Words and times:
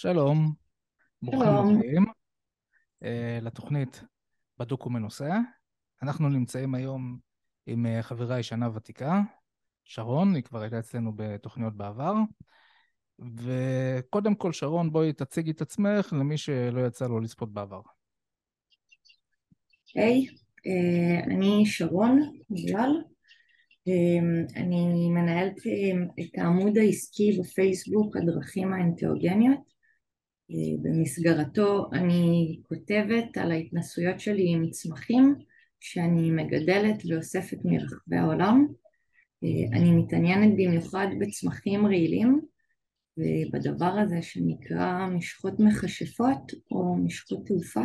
שלום, 0.00 0.52
ברוכים 1.22 1.40
שלום. 1.40 1.76
הבאים 1.76 2.04
uh, 3.04 3.44
לתוכנית 3.44 4.02
בדוק 4.58 4.86
ומנוסה. 4.86 5.38
אנחנו 6.02 6.28
נמצאים 6.28 6.74
היום 6.74 7.18
עם 7.66 7.86
uh, 7.86 8.02
חברה 8.02 8.38
ישנה 8.38 8.68
ותיקה, 8.74 9.20
שרון, 9.84 10.34
היא 10.34 10.42
כבר 10.42 10.62
הייתה 10.62 10.78
אצלנו 10.78 11.12
בתוכניות 11.16 11.76
בעבר. 11.76 12.14
וקודם 13.18 14.34
כל, 14.34 14.52
שרון, 14.52 14.92
בואי 14.92 15.12
תציגי 15.12 15.50
את 15.50 15.60
עצמך 15.60 16.12
למי 16.12 16.36
שלא 16.36 16.86
יצא 16.86 17.06
לו 17.06 17.20
לצפות 17.20 17.52
בעבר. 17.52 17.80
היי, 19.94 20.26
אה, 20.66 21.24
אני 21.24 21.66
שרון 21.66 22.20
גלל, 22.66 23.02
אה, 23.88 24.62
אני 24.62 25.08
מנהלת 25.10 25.56
אה, 25.66 26.24
את 26.24 26.38
העמוד 26.38 26.78
העסקי 26.78 27.38
בפייסבוק 27.40 28.16
הדרכים 28.16 28.72
האנטאוגניות, 28.72 29.70
במסגרתו 30.82 31.90
אני 31.92 32.60
כותבת 32.68 33.36
על 33.36 33.52
ההתנסויות 33.52 34.20
שלי 34.20 34.52
עם 34.52 34.70
צמחים 34.70 35.34
שאני 35.80 36.30
מגדלת 36.30 37.02
ואוספת 37.08 37.58
מרחבי 37.64 38.16
העולם, 38.16 38.66
אני 39.72 39.90
מתעניינת 39.90 40.52
במיוחד 40.52 41.06
בצמחים 41.20 41.86
רעילים 41.86 42.40
ובדבר 43.16 43.92
הזה 44.04 44.22
שנקרא 44.22 45.06
משחות 45.06 45.54
מכשפות 45.58 46.52
או 46.70 46.96
משחות 46.96 47.46
תעופה 47.46 47.82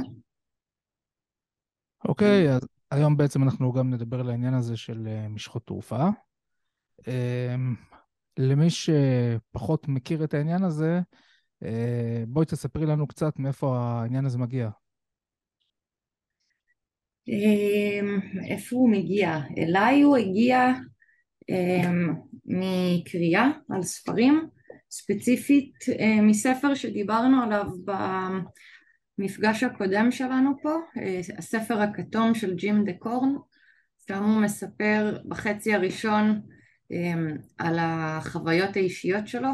אוקיי, 2.07 2.51
אז 2.51 2.61
היום 2.91 3.17
בעצם 3.17 3.43
אנחנו 3.43 3.73
גם 3.73 3.93
נדבר 3.93 4.19
על 4.19 4.29
העניין 4.29 4.53
הזה 4.53 4.77
של 4.77 5.07
אה, 5.07 5.27
משחות 5.27 5.67
תעופה. 5.67 6.07
למי 8.37 8.67
שפחות 8.69 9.87
מכיר 9.87 10.23
את 10.23 10.33
העניין 10.33 10.63
הזה, 10.63 10.95
אה, 10.95 11.01
בואי 12.27 12.45
תספרי 12.45 12.85
לנו 12.85 13.07
קצת 13.07 13.39
מאיפה 13.39 13.77
העניין 13.77 14.25
הזה 14.25 14.37
מגיע. 14.37 14.69
אמ, 17.27 18.19
איפה 18.49 18.75
הוא 18.75 18.89
מגיע? 18.89 19.39
אליי 19.57 20.01
הוא 20.01 20.17
הגיע 20.17 20.73
אמ, 21.49 22.13
מקריאה 22.45 23.47
על 23.69 23.83
ספרים, 23.83 24.49
ספציפית 24.91 25.73
אה, 25.99 26.21
מספר 26.21 26.75
שדיברנו 26.75 27.43
עליו 27.43 27.65
המפגש 29.19 29.63
הקודם 29.63 30.11
שלנו 30.11 30.51
פה, 30.61 30.75
אה, 30.97 31.19
הספר 31.37 31.81
הכתום 31.81 32.35
של 32.35 32.55
ג'ים 32.55 32.85
דה 32.85 32.93
קורן, 32.93 33.35
שם 34.07 34.23
הוא 34.23 34.41
מספר 34.41 35.17
בחצי 35.27 35.73
הראשון 35.73 36.41
אה, 36.91 37.13
על 37.57 37.77
החוויות 37.79 38.75
האישיות 38.75 39.27
שלו, 39.27 39.49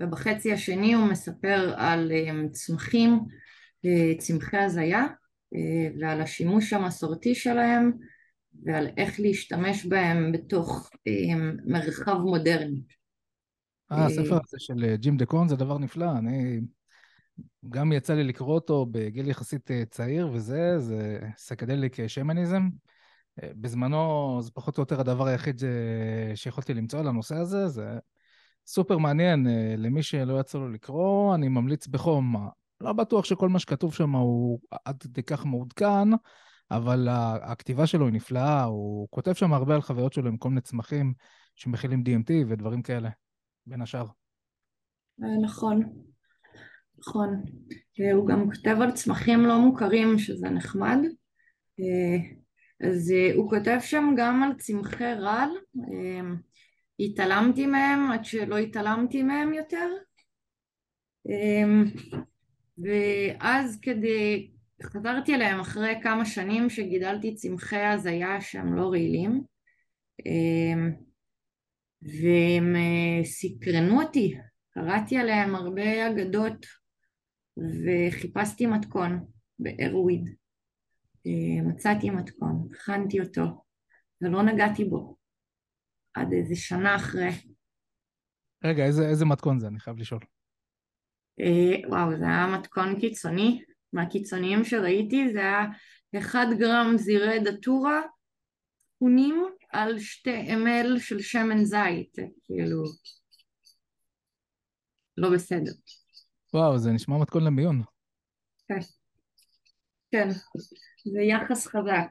ובחצי 0.00 0.52
השני 0.52 0.92
הוא 0.92 1.06
מספר 1.06 1.74
על 1.76 2.12
אה, 2.12 2.48
צמחים, 2.48 3.20
צמחי 4.18 4.56
הזיה, 4.56 5.06
ועל 6.00 6.20
השימוש 6.20 6.72
המסורתי 6.72 7.34
שלהם, 7.34 7.92
ועל 8.64 8.88
איך 8.96 9.20
להשתמש 9.20 9.86
בהם 9.86 10.32
בתוך 10.32 10.90
מרחב 11.66 12.16
מודרני. 12.16 12.80
אה, 13.92 14.06
הספר 14.06 14.34
הזה 14.34 14.58
של 14.58 14.96
ג'ים 14.96 15.16
דה 15.16 15.26
קורן 15.26 15.48
זה 15.48 15.56
דבר 15.56 15.78
נפלא, 15.78 16.18
אני 16.18 16.60
גם 17.68 17.92
יצא 17.92 18.14
לי 18.14 18.24
לקרוא 18.24 18.54
אותו 18.54 18.86
בגיל 18.90 19.28
יחסית 19.28 19.70
אה, 19.70 19.82
צעיר, 19.90 20.30
וזה, 20.32 20.78
זה 20.78 21.20
סקדליק 21.36 22.06
שמניזם. 22.06 22.68
אה, 23.42 23.50
בזמנו 23.54 24.38
זה 24.42 24.50
פחות 24.50 24.78
או 24.78 24.82
יותר 24.82 25.00
הדבר 25.00 25.26
היחיד 25.26 25.62
שיכולתי 26.34 26.74
למצוא 26.74 27.00
על 27.00 27.06
הנושא 27.06 27.36
הזה, 27.36 27.68
זה 27.68 27.88
סופר 28.72 28.98
מעניין. 28.98 29.46
אה, 29.46 29.74
למי 29.76 30.02
שלא 30.02 30.40
יצא 30.40 30.58
לו 30.58 30.68
לקרוא, 30.68 31.34
אני 31.34 31.48
ממליץ 31.48 31.86
בחום. 31.86 32.48
לא 32.80 32.92
בטוח 32.92 33.24
שכל 33.24 33.48
מה 33.48 33.58
שכתוב 33.58 33.94
שם 33.94 34.10
הוא 34.10 34.60
עד 34.84 35.02
כדי 35.02 35.22
כך 35.22 35.46
מעודכן, 35.46 36.08
אבל 36.70 37.08
הכתיבה 37.42 37.86
שלו 37.86 38.06
היא 38.06 38.14
נפלאה, 38.14 38.64
הוא 38.64 39.08
כותב 39.10 39.32
שם 39.32 39.52
הרבה 39.52 39.74
על 39.74 39.80
חוויות 39.80 40.12
שלו 40.12 40.28
עם 40.28 40.36
כל 40.36 40.48
מיני 40.48 40.60
צמחים 40.60 41.12
שמכילים 41.56 42.02
DMT 42.06 42.32
ודברים 42.48 42.82
כאלה, 42.82 43.10
בין 43.66 43.82
השאר. 43.82 44.06
נכון. 45.42 45.82
נכון. 46.98 47.42
הוא 48.14 48.28
גם 48.28 48.50
כותב 48.50 48.76
על 48.80 48.90
צמחים 48.90 49.40
לא 49.40 49.58
מוכרים 49.58 50.18
שזה 50.18 50.50
נחמד. 50.50 50.98
אז 52.88 53.14
הוא 53.36 53.50
כותב 53.50 53.78
שם 53.80 54.14
גם 54.16 54.42
על 54.42 54.52
צמחי 54.58 55.14
רעל. 55.14 55.50
התעלמתי 57.04 57.66
מהם 57.66 58.10
עד 58.10 58.24
שלא 58.24 58.58
התעלמתי 58.58 59.22
מהם 59.22 59.52
יותר. 59.52 59.88
ואז 62.78 63.78
כדי, 63.82 64.50
חזרתי 64.82 65.34
אליהם 65.34 65.60
אחרי 65.60 65.94
כמה 66.02 66.24
שנים 66.24 66.70
שגידלתי 66.70 67.34
צמחי 67.34 67.80
הזיה 67.80 68.40
שהם 68.40 68.74
לא 68.74 68.88
רעילים. 68.88 69.42
והם 72.02 72.76
סקרנו 73.24 74.02
אותי, 74.02 74.38
קראתי 74.70 75.16
עליהם 75.16 75.54
הרבה 75.54 76.10
אגדות 76.10 76.66
וחיפשתי 77.56 78.66
מתכון 78.66 79.24
בארוויד. 79.58 80.28
אה, 81.26 81.62
מצאתי 81.62 82.10
מתכון, 82.10 82.68
הכנתי 82.70 83.20
אותו, 83.20 83.42
ולא 84.20 84.42
נגעתי 84.42 84.84
בו 84.84 85.19
עד 86.14 86.32
איזה 86.32 86.56
שנה 86.56 86.96
אחרי. 86.96 87.30
רגע, 88.64 88.84
איזה, 88.84 89.08
איזה 89.08 89.24
מתכון 89.24 89.58
זה? 89.58 89.66
אני 89.66 89.80
חייב 89.80 89.98
לשאול. 89.98 90.20
אה, 91.40 91.88
וואו, 91.88 92.18
זה 92.18 92.24
היה 92.24 92.46
מתכון 92.58 93.00
קיצוני. 93.00 93.64
מהקיצוניים 93.92 94.64
שראיתי 94.64 95.32
זה 95.32 95.38
היה 95.38 95.64
1 96.18 96.38
גרם 96.58 96.94
זירי 96.96 97.38
דטורה, 97.40 98.00
תכונים 98.96 99.44
על 99.70 99.98
2 99.98 100.66
ml 100.66 101.00
של 101.00 101.20
שמן 101.20 101.64
זית, 101.64 102.16
כאילו, 102.44 102.82
לא 105.16 105.30
בסדר. 105.30 105.72
וואו, 106.54 106.78
זה 106.78 106.90
נשמע 106.90 107.18
מתכון 107.18 107.44
למיון. 107.44 107.82
כן, 108.68 108.78
כן, 110.10 110.28
זה 111.12 111.20
יחס 111.20 111.66
חזק. 111.66 112.06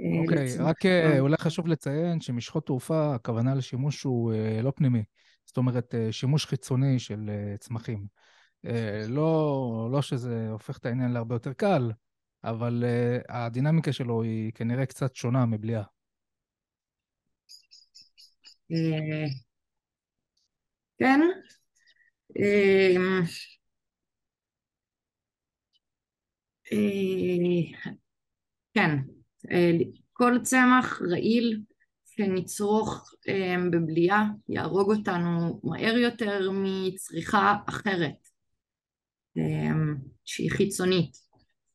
אה, 0.00 0.20
אוקיי, 0.20 0.56
רק 0.58 0.86
אה, 0.86 1.20
אולי 1.20 1.36
חשוב 1.36 1.66
לציין 1.66 2.20
שמשחות 2.20 2.66
תעופה, 2.66 3.14
הכוונה 3.14 3.54
לשימוש 3.54 4.02
הוא 4.02 4.32
אה, 4.34 4.62
לא 4.62 4.72
פנימי. 4.76 5.02
זאת 5.44 5.56
אומרת, 5.56 5.94
שימוש 6.10 6.46
חיצוני 6.46 6.98
של 6.98 7.30
צמחים. 7.60 8.06
לא, 9.08 9.88
לא 9.92 10.02
שזה 10.02 10.48
הופך 10.50 10.78
את 10.78 10.86
העניין 10.86 11.10
להרבה 11.10 11.34
יותר 11.34 11.52
קל, 11.52 11.92
אבל 12.44 12.84
הדינמיקה 13.28 13.92
שלו 13.92 14.22
היא 14.22 14.52
כנראה 14.52 14.86
קצת 14.86 15.14
שונה 15.14 15.46
מבליעה. 15.46 15.82
כן, 20.98 21.20
אה, 22.40 23.20
כן, 28.74 28.98
אה, 29.04 29.23
כל 30.12 30.38
צמח 30.42 31.02
רעיל 31.10 31.60
שנצרוך 32.04 33.14
אמ, 33.28 33.70
בבליעה 33.70 34.24
יהרוג 34.48 34.90
אותנו 34.90 35.60
מהר 35.64 35.96
יותר 35.96 36.50
מצריכה 36.52 37.56
אחרת 37.66 38.28
אמ, 39.36 39.96
שהיא 40.24 40.50
חיצונית, 40.50 41.16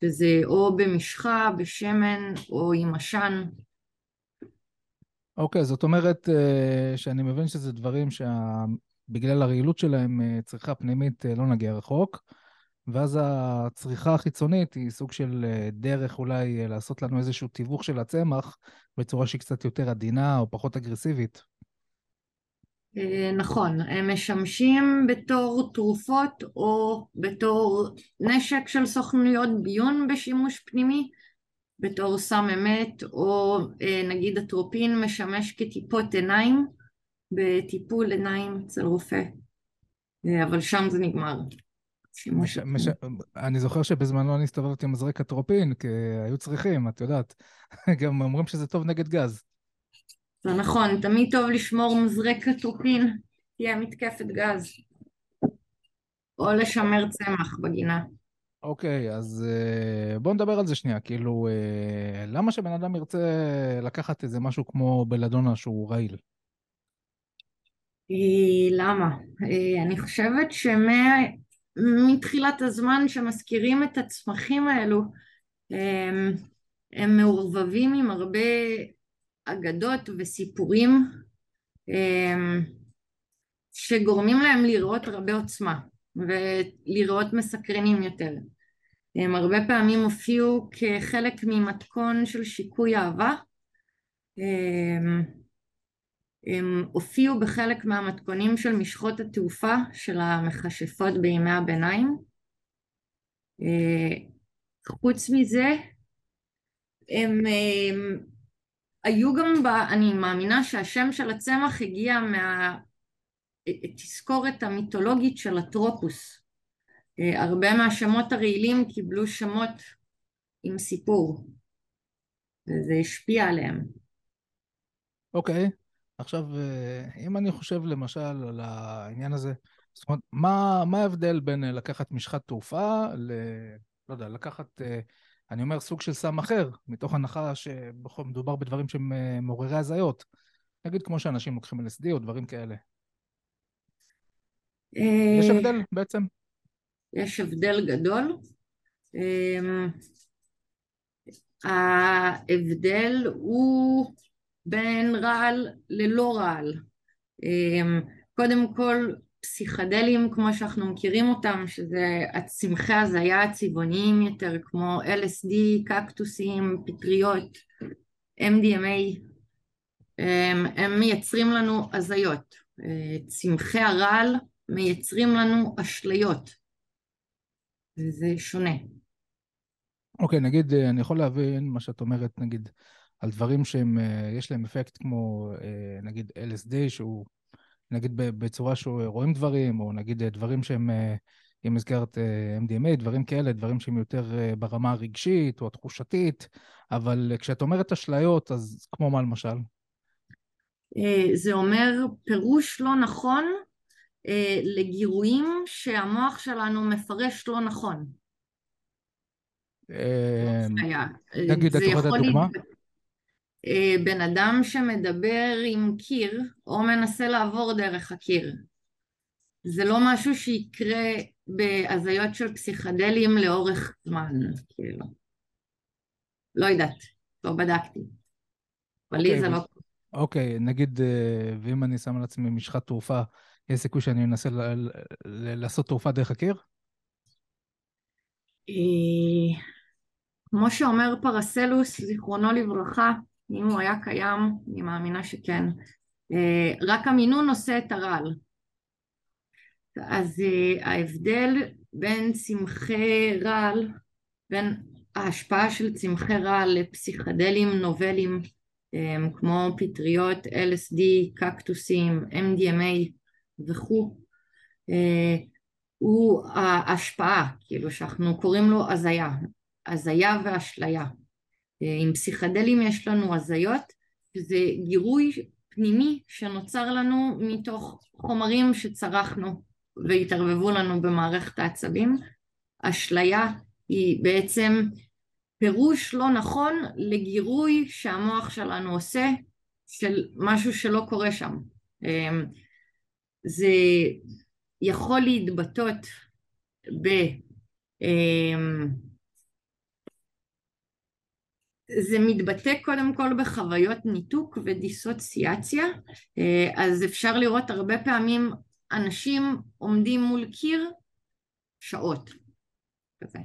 שזה 0.04 0.42
או 0.46 0.78
במשחה, 0.78 1.52
בשמן 1.58 2.34
או 2.50 2.74
עם 2.74 2.96
עשן. 2.96 3.44
אוקיי, 5.38 5.62
okay, 5.62 5.66
זאת 5.66 5.84
אומרת 5.84 6.30
שאני 6.96 7.24
מבין 7.24 7.48
שזה 7.48 7.72
דברים 7.72 8.12
שה... 8.12 8.66
בגלל 9.10 9.42
הרעילות 9.42 9.78
שלהם, 9.78 10.22
אה, 10.22 10.40
צריכה 10.46 10.76
פנימית 10.76 11.26
אה, 11.26 11.36
לא 11.36 11.48
נגיע 11.48 11.74
רחוק, 11.74 12.24
ואז 12.94 13.20
הצריכה 13.22 14.14
החיצונית 14.14 14.74
היא 14.74 14.90
סוג 14.90 15.12
של 15.12 15.46
אה, 15.46 15.70
דרך 15.74 16.20
אולי 16.20 16.68
לעשות 16.68 17.02
לנו 17.02 17.18
איזשהו 17.18 17.48
תיווך 17.48 17.84
של 17.84 18.00
הצמח 18.00 18.58
בצורה 18.98 19.28
שהיא 19.28 19.42
קצת 19.42 19.66
יותר 19.66 19.90
עדינה 19.90 20.40
או 20.40 20.52
פחות 20.52 20.78
אגרסיבית. 20.78 21.44
נכון, 23.38 23.82
הם 23.82 24.10
משמשים 24.10 25.08
בתור 25.08 25.72
תרופות 25.74 26.44
או 26.56 27.08
בתור 27.16 27.96
נשק 28.20 28.68
של 28.68 28.86
סוכנויות 28.86 29.50
ביון 29.64 30.08
בשימוש 30.08 30.60
פנימי, 30.60 31.10
בתור 31.80 32.18
סם 32.18 32.48
אמת, 32.54 33.04
או 33.04 33.60
נגיד 34.10 34.38
אטרופין 34.38 35.02
משמש 35.02 35.52
כטיפות 35.52 36.14
עיניים, 36.14 36.68
בטיפול 37.32 38.12
עיניים 38.12 38.64
אצל 38.66 38.86
רופא, 38.86 39.24
אבל 40.44 40.62
שם 40.62 40.90
זה 40.90 41.00
נגמר. 41.00 41.36
מש, 42.32 42.58
מש, 42.58 42.88
אני 43.36 43.60
זוכר 43.60 43.84
שבזמנו 43.84 44.36
אני 44.36 44.44
הסתובבתי 44.44 44.86
עם 44.86 44.92
מזרק 44.92 45.22
אטרופין, 45.22 45.74
כי 45.74 45.88
היו 46.26 46.38
צריכים, 46.38 46.88
את 46.88 47.02
יודעת. 47.02 47.36
גם 48.02 48.22
אומרים 48.22 48.48
שזה 48.48 48.68
טוב 48.68 48.86
נגד 48.86 49.08
גז. 49.08 49.44
זה 50.44 50.54
נכון, 50.54 51.02
תמיד 51.02 51.30
טוב 51.32 51.50
לשמור 51.50 51.96
מזרק 51.96 52.48
אטרופין, 52.48 53.18
תהיה 53.58 53.76
מתקפת 53.76 54.26
גז. 54.26 54.74
או 56.40 56.54
לשמר 56.54 57.10
צמח 57.10 57.58
בגינה. 57.62 58.04
אוקיי, 58.64 59.12
אז 59.12 59.46
אה, 59.48 60.20
בוא 60.20 60.34
נדבר 60.34 60.60
על 60.60 60.68
זה 60.68 60.76
שנייה. 60.76 61.00
כאילו, 61.00 61.48
אה, 61.48 62.26
למה 62.28 62.52
שבן 62.52 62.72
אדם 62.72 62.96
ירצה 62.96 63.20
לקחת 63.82 64.24
איזה 64.24 64.40
משהו 64.40 64.66
כמו 64.66 65.06
בלדונה 65.06 65.56
שהוא 65.56 65.92
רעיל? 65.92 66.18
אה, 68.12 68.78
למה? 68.78 69.18
אני 69.86 70.00
חושבת 70.00 70.52
שמתחילת 71.78 72.62
הזמן 72.62 73.08
שמזכירים 73.08 73.84
את 73.84 73.98
הצמחים 73.98 74.68
האלו, 74.68 75.02
הם, 75.72 76.34
הם 76.94 77.18
מעורבבים 77.18 77.94
עם 77.94 78.12
הרבה 78.12 78.40
אגדות 79.46 80.10
וסיפורים 80.18 81.06
שגורמים 83.72 84.40
להם 84.40 84.64
לראות 84.64 85.08
הרבה 85.08 85.34
עוצמה. 85.34 85.80
ולראות 86.16 87.34
מסקרנים 87.34 88.04
יותר. 88.04 88.34
הם 89.16 89.36
הרבה 89.36 89.58
פעמים 89.68 90.00
הופיעו 90.00 90.70
כחלק 90.72 91.34
ממתכון 91.44 92.26
של 92.26 92.44
שיקוי 92.44 92.96
אהבה. 92.96 93.34
הם, 96.54 96.86
הופיעו 96.92 97.40
בחלק 97.40 97.86
מהמתכונים 97.86 98.58
של 98.58 98.76
משחות 98.76 99.20
התעופה 99.20 99.76
של 99.94 100.20
המכשפות 100.20 101.22
בימי 101.22 101.52
הביניים. 101.52 102.18
חוץ 104.88 105.30
מזה, 105.30 105.68
הם, 107.10 107.32
הם 107.46 108.20
היו 109.04 109.34
גם, 109.34 109.64
ב, 109.64 109.68
אני 109.68 110.14
מאמינה 110.14 110.64
שהשם 110.64 111.12
של 111.12 111.30
הצמח 111.30 111.82
הגיע 111.82 112.20
מה, 112.20 112.78
תזכורת 113.98 114.64
המיתולוגית 114.64 115.38
של 115.38 115.58
הטרופוס. 115.58 116.42
אה, 117.20 117.44
הרבה 117.44 117.74
מהשמות 117.74 118.32
הרעילים 118.32 118.86
קיבלו 118.90 119.28
שמות 119.28 119.82
עם 120.64 120.78
סיפור, 120.78 121.46
וזה 122.68 122.94
השפיע 123.02 123.46
עליהם. 123.46 123.86
אוקיי, 125.34 125.66
okay. 125.66 125.70
עכשיו, 126.20 126.58
אה, 126.58 127.10
אם 127.26 127.38
אני 127.38 127.52
חושב 127.52 127.86
למשל 127.86 128.20
על 128.20 128.60
העניין 128.60 129.34
הזה, 129.34 129.54
זאת 129.94 130.10
אומרת, 130.10 130.22
מה, 130.32 130.84
מה 130.86 131.02
ההבדל 131.02 131.40
בין 131.40 131.64
אה, 131.64 131.72
לקחת 131.72 132.12
משחת 132.12 132.48
תעופה 132.48 133.06
ל... 133.18 133.32
לא 134.10 134.14
יודע, 134.14 134.30
לקחת, 134.30 134.82
אני 135.52 135.62
אומר, 135.62 135.80
סוג 135.80 136.02
של 136.02 136.14
סם 136.14 136.40
אחר, 136.40 136.70
מתוך 136.88 137.14
הנחה 137.14 137.56
שמדובר 137.56 138.56
בדברים 138.56 138.88
שהם 138.88 139.12
מעוררי 139.46 139.76
הזיות. 139.76 140.26
נגיד 140.86 141.04
כמו 141.04 141.20
שאנשים 141.20 141.56
לוקחים 141.56 141.80
LSD 141.80 142.12
או 142.12 142.20
דברים 142.20 142.46
כאלה. 142.46 142.76
יש 144.94 145.50
הבדל 145.50 145.82
בעצם? 145.92 146.24
יש 147.14 147.40
הבדל 147.40 147.86
גדול. 147.88 148.38
ההבדל 151.64 153.28
הוא 153.36 154.16
בין 154.70 155.16
רעל 155.16 155.68
ללא 155.90 156.38
רעל. 156.38 156.74
אמ, 157.44 158.02
קודם 158.36 158.74
כל 158.74 159.12
פסיכדלים 159.42 160.32
כמו 160.32 160.54
שאנחנו 160.54 160.94
מכירים 160.94 161.30
אותם, 161.30 161.64
שזה 161.68 162.20
הצמחי 162.34 162.94
הזיה 162.94 163.44
הצבעוניים 163.44 164.22
יותר 164.22 164.58
כמו 164.64 165.02
LSD, 165.02 165.54
קקטוסים, 165.86 166.84
פטריות, 166.86 167.58
MDMA, 168.42 169.20
אמ, 170.20 170.66
הם 170.76 171.00
מייצרים 171.00 171.52
לנו 171.52 171.90
הזיות. 171.94 172.56
אה, 172.84 173.18
צמחי 173.28 173.80
הרעל 173.80 174.36
מייצרים 174.70 175.30
לנו 175.30 175.76
אשליות, 175.82 176.50
וזה 178.00 178.28
שונה. 178.38 178.74
אוקיי, 180.20 180.40
okay, 180.40 180.42
נגיד, 180.42 180.74
אה, 180.74 180.90
אני 180.90 181.02
יכול 181.02 181.18
להבין 181.18 181.70
מה 181.70 181.80
שאת 181.80 182.02
אומרת, 182.02 182.40
נגיד, 182.40 182.70
על 183.20 183.30
דברים 183.30 183.66
שהם, 183.66 184.00
אה, 184.00 184.32
יש 184.34 184.52
להם 184.52 184.66
אפקט 184.66 184.98
כמו, 184.98 185.52
אה, 185.62 186.00
נגיד, 186.04 186.32
LSD, 186.38 186.76
שהוא, 186.88 187.26
נגיד, 187.92 188.12
בצורה 188.16 188.76
שרואים 188.76 189.34
דברים, 189.34 189.80
או 189.80 189.94
נגיד 189.94 190.24
דברים 190.24 190.64
שהם, 190.64 190.90
אם 191.66 191.76
הזכרת 191.76 192.18
MDMA, 192.62 192.96
דברים 192.96 193.24
כאלה, 193.24 193.52
דברים 193.52 193.80
שהם 193.80 193.98
יותר 193.98 194.26
ברמה 194.60 194.92
הרגשית 194.92 195.62
או 195.62 195.68
התחושתית, 195.68 196.48
אבל 196.92 197.32
כשאת 197.40 197.62
אומרת 197.62 197.92
אשליות, 197.92 198.52
אז 198.52 198.88
כמו 198.92 199.10
מה 199.10 199.22
למשל? 199.22 199.56
זה 201.34 201.54
אומר 201.54 202.06
פירוש 202.24 202.82
לא 202.82 202.96
נכון 202.96 203.46
אה, 204.28 204.60
לגירויים 204.64 205.64
שהמוח 205.66 206.40
שלנו 206.40 206.84
מפרש 206.84 207.48
לא 207.48 207.62
נכון. 207.62 208.06
אה, 209.92 210.68
נגיד, 211.50 211.76
את 211.76 211.82
יכולה 211.82 212.18
דוגמה? 212.18 212.48
אה, 213.68 213.96
בן 214.06 214.22
אדם 214.22 214.60
שמדבר 214.64 215.56
עם 215.66 215.98
קיר 215.98 216.42
או 216.68 216.84
מנסה 216.84 217.28
לעבור 217.28 217.74
דרך 217.78 218.12
הקיר. 218.12 218.56
זה 219.64 219.86
לא 219.86 219.98
משהו 220.02 220.36
שיקרה 220.36 221.14
בהזיות 221.48 222.36
של 222.36 222.54
פסיכדלים 222.54 223.38
לאורך 223.38 223.96
זמן, 224.04 224.34
כאילו. 224.70 225.06
לא 226.56 226.66
יודעת, 226.66 226.98
לא 227.44 227.54
בדקתי. 227.54 228.00
אבל 229.12 229.22
לי 229.22 229.40
זה 229.40 229.50
לא... 229.50 229.58
אוקיי, 230.14 230.60
נגיד, 230.60 231.00
ואם 231.62 231.84
אני 231.84 231.98
שם 231.98 232.18
על 232.18 232.24
עצמי 232.24 232.50
משחת 232.50 232.88
תעופה 232.88 233.22
יש 233.70 233.80
סיכוי 233.80 234.02
שאני 234.02 234.24
אנסה 234.24 234.50
לעשות 235.26 235.88
תעופה 235.88 236.12
דרך 236.12 236.32
הקיר? 236.32 236.56
אה, 238.70 239.62
כמו 240.50 240.72
שאומר 240.72 241.14
פרסלוס, 241.22 242.02
זיכרונו 242.02 242.52
לברכה, 242.52 243.14
אם 243.52 243.68
הוא 243.68 243.80
היה 243.80 243.96
קיים, 244.04 244.40
אני 244.74 244.82
מאמינה 244.82 245.24
שכן. 245.24 245.64
אה, 246.34 246.74
רק 246.82 247.08
המינון 247.08 247.50
עושה 247.50 247.78
את 247.78 247.92
הרעל. 247.92 248.36
אז 250.02 250.42
אה, 250.42 250.92
ההבדל 250.92 251.56
בין 251.94 252.34
צמחי 252.34 253.40
רעל, 253.40 253.88
בין 254.50 254.84
ההשפעה 255.16 255.72
של 255.72 255.94
צמחי 255.94 256.38
רעל 256.38 256.80
לפסיכדלים 256.80 257.70
נובלים 257.70 258.42
כמו 259.36 259.70
פטריות, 259.78 260.48
LSD, 260.48 261.02
קקטוסים, 261.36 262.24
MDMA, 262.32 263.12
וכו', 263.68 264.18
אה, 264.90 265.38
הוא 265.98 266.48
ההשפעה, 266.54 267.52
כאילו 267.62 267.92
שאנחנו 267.92 268.40
קוראים 268.42 268.70
לו 268.70 268.92
הזיה, 268.92 269.30
הזיה 269.86 270.42
ואשליה. 270.46 271.06
עם 271.82 272.14
פסיכדלים 272.14 272.82
יש 272.82 273.08
לנו 273.08 273.36
הזיות, 273.36 273.94
שזה 274.38 274.58
גירוי 274.88 275.32
פנימי 275.70 276.24
שנוצר 276.28 276.92
לנו 276.94 277.38
מתוך 277.40 278.02
חומרים 278.14 278.74
שצרכנו 278.74 279.64
והתערבבו 280.08 280.72
לנו 280.72 281.02
במערכת 281.02 281.60
העצבים. 281.60 282.18
אשליה 282.84 283.54
היא 283.90 284.24
בעצם 284.24 284.84
פירוש 285.58 286.14
לא 286.14 286.30
נכון 286.30 286.74
לגירוי 286.96 287.86
שהמוח 287.88 288.50
שלנו 288.50 288.92
עושה 288.92 289.30
של 289.88 290.28
משהו 290.36 290.74
שלא 290.74 291.06
קורה 291.10 291.32
שם. 291.32 291.58
אה, 292.06 292.30
זה 293.46 293.74
יכול 294.82 295.22
להתבטאות 295.22 296.08
ב... 297.02 297.08
זה 301.90 302.18
מתבטא 302.20 302.74
קודם 302.82 303.16
כל 303.16 303.30
בחוויות 303.40 303.98
ניתוק 304.06 304.58
ודיסוציאציה, 304.66 305.86
אה, 306.38 306.72
אז 306.76 307.04
אפשר 307.04 307.38
לראות 307.38 307.70
הרבה 307.70 307.98
פעמים 307.98 308.52
אנשים 308.92 309.44
עומדים 309.78 310.22
מול 310.22 310.46
קיר 310.52 310.92
שעות. 311.80 312.30
כזה. 313.24 313.40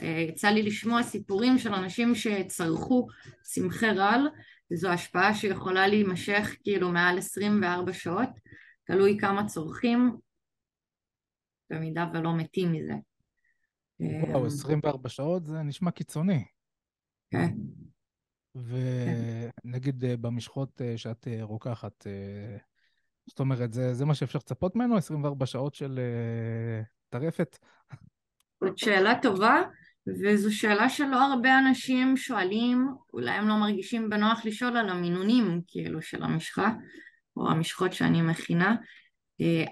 אה, 0.00 0.24
יצא 0.28 0.48
לי 0.48 0.62
לשמוע 0.62 1.02
סיפורים 1.02 1.58
של 1.58 1.74
אנשים 1.74 2.14
שצרכו 2.14 3.06
צמחי 3.42 3.90
רעל, 3.90 4.28
וזו 4.72 4.88
השפעה 4.88 5.34
שיכולה 5.34 5.88
להימשך 5.88 6.56
כאילו 6.62 6.88
מעל 6.88 7.18
24 7.18 7.92
שעות, 7.92 8.28
תלוי 8.84 9.18
כמה 9.20 9.46
צורכים, 9.46 10.16
במידה 11.70 12.10
ולא 12.14 12.36
מתים 12.36 12.72
מזה. 12.72 12.94
וואו, 14.00 14.46
24 14.46 15.08
שעות 15.08 15.46
זה 15.46 15.62
נשמע 15.62 15.90
קיצוני. 15.90 16.44
כן. 17.30 17.48
ונגיד 18.54 20.04
אה, 20.04 20.16
במשחות 20.16 20.80
אה, 20.80 20.98
שאת 20.98 21.28
אה, 21.28 21.38
רוקחת, 21.42 22.06
זאת 23.26 23.40
אומרת, 23.40 23.72
זה, 23.72 23.94
זה 23.94 24.04
מה 24.04 24.14
שאפשר 24.14 24.38
לצפות 24.38 24.76
ממנו? 24.76 24.96
24 24.96 25.46
שעות 25.46 25.74
של 25.74 26.00
טרפת? 27.08 27.58
זאת 28.64 28.78
שאלה 28.78 29.18
טובה, 29.22 29.62
וזו 30.06 30.56
שאלה 30.56 30.88
שלא 30.88 31.24
הרבה 31.24 31.58
אנשים 31.58 32.16
שואלים, 32.16 32.88
אולי 33.12 33.30
הם 33.30 33.48
לא 33.48 33.56
מרגישים 33.56 34.10
בנוח 34.10 34.44
לשאול 34.44 34.76
על 34.76 34.88
המינונים, 34.88 35.60
כאילו, 35.66 36.02
של 36.02 36.22
המשחה. 36.22 36.72
או 37.36 37.50
המשחות 37.50 37.92
שאני 37.92 38.22
מכינה. 38.22 38.74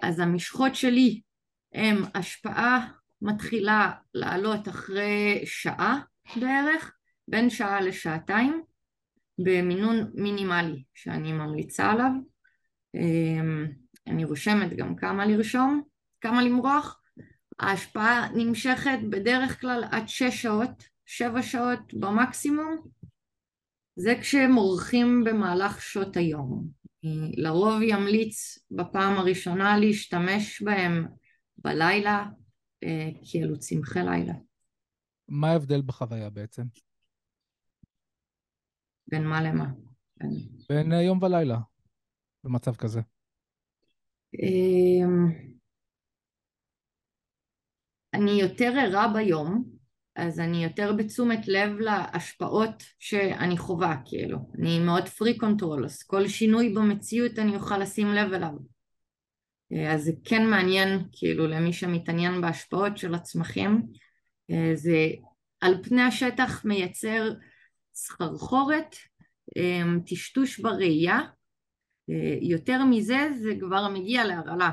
אז 0.02 0.20
המשחות 0.20 0.74
שלי 0.74 1.20
השפעה 2.14 2.88
מתחילה 3.22 3.92
לעלות 4.14 4.68
אחרי 4.68 5.42
שעה 5.44 6.00
בערך, 6.36 6.92
בין 7.28 7.50
שעה 7.50 7.80
לשעתיים, 7.80 8.62
במינון 9.38 10.10
מינימלי 10.14 10.82
שאני 10.94 11.32
ממליצה 11.32 11.90
עליו. 11.90 12.10
אני 14.06 14.24
רושמת 14.24 14.76
גם 14.76 14.96
כמה 14.96 15.26
לרשום, 15.26 15.82
כמה 16.20 16.42
למרוח. 16.42 17.00
ההשפעה 17.58 18.28
נמשכת 18.34 18.98
בדרך 19.10 19.60
כלל 19.60 19.84
עד 19.90 20.08
שש 20.08 20.42
שעות, 20.42 20.84
שבע 21.06 21.42
שעות 21.42 21.94
במקסימום. 21.94 22.76
זה 23.96 24.14
כשמורחים 24.20 25.24
במהלך 25.24 25.82
שעות 25.82 26.16
היום. 26.16 26.68
לרוב 27.36 27.82
ימליץ 27.82 28.58
בפעם 28.70 29.18
הראשונה 29.18 29.78
להשתמש 29.78 30.62
בהם 30.62 31.06
בלילה, 31.58 32.26
אלו 33.36 33.58
צמחי 33.58 33.98
לילה. 33.98 34.34
מה 35.28 35.50
ההבדל 35.50 35.82
בחוויה 35.82 36.30
בעצם? 36.30 36.62
בין 39.12 39.26
מה 39.26 39.42
למה? 39.42 39.64
בין 40.69 40.92
אה, 40.92 41.02
יום 41.02 41.23
ולילה, 41.23 41.59
במצב 42.45 42.76
כזה. 42.76 43.00
אמ, 44.35 45.33
אני 48.14 48.31
יותר 48.31 48.73
ערה 48.78 49.12
ביום, 49.14 49.64
אז 50.16 50.40
אני 50.40 50.64
יותר 50.64 50.92
בתשומת 50.92 51.49
לב 51.49 51.71
להשפעות 51.78 52.83
שאני 52.99 53.59
חווה, 53.59 53.97
כאילו. 54.04 54.38
אני 54.59 54.78
מאוד 54.78 55.09
freak 55.08 55.38
control, 55.38 55.84
אז 55.85 56.02
כל 56.02 56.28
שינוי 56.28 56.75
במציאות 56.75 57.38
אני 57.38 57.57
אוכל 57.57 57.78
לשים 57.78 58.09
לב 58.09 58.33
אליו. 58.33 58.52
אה, 59.73 59.95
אז 59.95 60.04
זה 60.04 60.12
כן 60.25 60.47
מעניין, 60.47 61.04
כאילו, 61.12 61.47
למי 61.47 61.73
שמתעניין 61.73 62.40
בהשפעות 62.40 62.99
של 62.99 63.14
הצמחים. 63.14 63.83
אה, 64.50 64.71
זה 64.75 65.09
על 65.61 65.83
פני 65.83 66.02
השטח 66.02 66.64
מייצר 66.64 67.33
סחרחורת, 67.94 68.96
אה, 69.56 69.82
טשטוש 70.06 70.61
בראייה. 70.61 71.20
יותר 72.40 72.84
מזה, 72.84 73.28
זה 73.42 73.50
כבר 73.61 73.88
מגיע 73.88 74.25
להרעלה. 74.25 74.70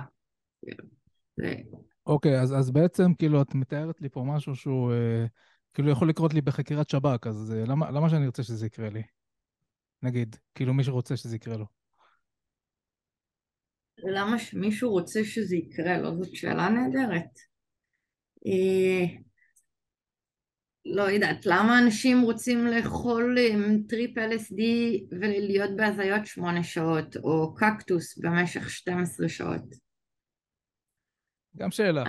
אוקיי, 2.06 2.42
אז, 2.42 2.54
אז 2.60 2.72
בעצם 2.72 3.14
כאילו 3.14 3.42
את 3.42 3.56
מתארת 3.56 4.02
לי 4.02 4.10
פה 4.10 4.24
משהו 4.28 4.56
שהוא 4.56 4.92
אה, 4.92 5.26
כאילו 5.74 5.90
יכול 5.90 6.10
לקרות 6.10 6.34
לי 6.34 6.42
בחקירת 6.42 6.90
שב"כ, 6.90 7.28
אז 7.28 7.54
אה, 7.58 7.64
למה, 7.68 7.92
למה 7.92 8.10
שאני 8.10 8.26
ארצה 8.26 8.44
שזה 8.44 8.66
יקרה 8.66 8.90
לי? 8.90 9.04
נגיד, 10.04 10.36
כאילו 10.56 10.74
מישהו 10.74 10.94
רוצה 10.94 11.18
שזה 11.18 11.36
יקרה 11.36 11.58
לו. 11.58 11.66
למה 13.98 14.40
שמישהו 14.40 14.92
רוצה 14.92 15.24
שזה 15.24 15.56
יקרה 15.56 15.98
לו? 15.98 16.24
זאת 16.24 16.36
שאלה 16.36 16.70
נהדרת. 16.70 17.30
אה, 18.48 19.06
לא 20.86 21.04
יודעת, 21.04 21.46
למה 21.46 21.80
אנשים 21.80 22.22
רוצים 22.22 22.68
לאכול 22.68 23.38
עם 23.52 23.84
טריפ 23.90 24.18
LSD 24.18 24.62
ולהיות 25.12 25.76
בהזיות 25.76 26.26
שמונה 26.26 26.64
שעות, 26.64 27.18
או 27.18 27.56
קקטוס 27.56 28.18
במשך 28.18 28.70
12 28.70 29.30
שעות? 29.30 29.76
גם 31.58 31.72
שאלה. 31.72 32.04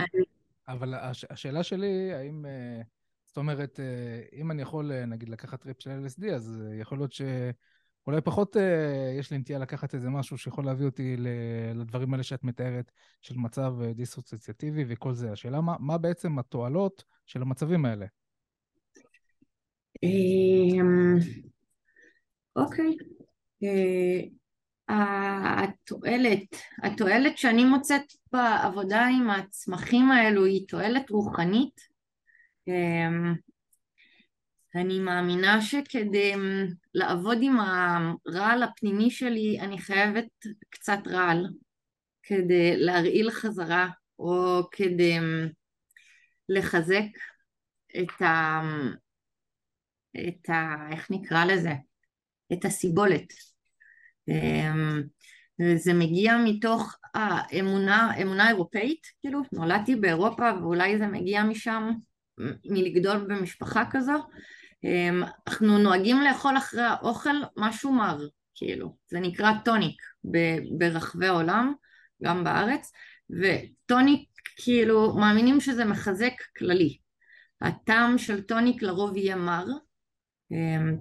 אבל 0.69 0.95
הש, 0.95 1.25
השאלה 1.31 1.63
שלי, 1.63 2.13
האם, 2.15 2.47
אה, 2.47 2.83
זאת 3.27 3.37
אומרת, 3.37 3.81
אה, 3.81 4.41
אם 4.41 4.51
אני 4.51 4.63
יכול, 4.63 4.93
אה, 4.93 5.07
נגיד, 5.07 5.29
לקחת 5.29 5.63
טריפ 5.63 5.81
של 5.81 5.91
LSD, 5.91 6.27
אז 6.35 6.63
יכול 6.81 6.99
להיות 6.99 7.13
שאולי 7.13 8.21
פחות 8.25 8.57
יש 9.19 9.31
לי 9.31 9.39
נטייה 9.39 9.59
לקחת 9.59 9.95
איזה 9.95 10.11
משהו 10.11 10.39
שיכול 10.39 10.65
להביא 10.65 10.87
אותי 10.87 11.17
לדברים 11.75 12.13
האלה 12.13 12.23
שאת 12.23 12.45
מתארת, 12.45 12.93
של 13.21 13.37
מצב 13.37 13.75
דיסוציאטיבי 13.95 14.85
וכל 14.89 15.15
זה. 15.15 15.33
השאלה, 15.33 15.61
מה, 15.61 15.77
מה 15.79 15.99
בעצם 15.99 16.39
התועלות 16.39 17.05
של 17.27 17.43
המצבים 17.43 17.85
האלה? 17.85 18.07
אמ, 20.03 21.19
אוקיי. 22.57 22.97
התועלת, 24.89 26.57
התועלת 26.83 27.39
שאני 27.39 27.65
מוצאת 27.65 28.03
בעבודה 28.33 29.07
עם 29.07 29.31
הצמחים 29.31 30.11
האלו 30.11 30.45
היא 30.45 30.69
תועלת 30.69 31.11
רוחנית. 31.11 31.81
אמ, 32.69 33.35
אני 34.75 34.99
מאמינה 34.99 35.61
שכדי 35.63 36.35
אמ, 36.35 36.67
לעבוד 36.95 37.39
עם 37.41 37.57
הרעל 37.61 38.63
הפנימי 38.63 39.11
שלי 39.11 39.61
אני 39.61 39.79
חייבת 39.79 40.29
קצת 40.71 40.99
רעל 41.07 41.47
כדי 42.23 42.77
להרעיל 42.77 43.31
חזרה 43.31 43.89
או 44.19 44.63
כדי 44.73 45.19
לחזק 46.49 47.09
את 47.99 48.23
ה... 48.23 48.61
את 50.17 50.51
ה... 50.51 50.89
איך 50.93 51.11
נקרא 51.11 51.45
לזה? 51.45 51.73
את 52.53 52.65
הסיבולת. 52.65 53.33
אמ, 54.29 55.03
זה 55.77 55.95
מגיע 55.95 56.37
מתוך 56.45 56.97
האמונה, 57.15 58.13
אמונה 58.23 58.49
אירופאית, 58.49 59.07
כאילו, 59.21 59.41
נולדתי 59.53 59.97
באירופה 59.97 60.51
ואולי 60.61 60.99
זה 60.99 61.07
מגיע 61.07 61.45
משם, 61.45 61.91
מלגדול 62.65 63.19
במשפחה 63.29 63.85
כזו. 63.91 64.13
אמ, 64.85 65.23
אנחנו 65.49 65.79
נוהגים 65.79 66.21
לאכול 66.21 66.57
אחרי 66.59 66.83
האוכל 66.83 67.37
משהו 67.57 67.93
מר, 67.93 68.19
כאילו, 68.55 68.97
זה 69.07 69.21
נקרא 69.21 69.53
טוניק 69.65 70.03
ברחבי 70.79 71.27
העולם, 71.27 71.75
גם 72.23 72.45
בארץ, 72.45 72.93
וטוניק, 73.31 74.29
כאילו, 74.57 75.17
מאמינים 75.17 75.61
שזה 75.61 75.85
מחזק 75.85 76.33
כללי. 76.59 76.99
הטעם 77.61 78.19
של 78.19 78.43
טוניק 78.43 78.83
לרוב 78.83 79.17
יהיה 79.17 79.37
מר, 79.37 79.67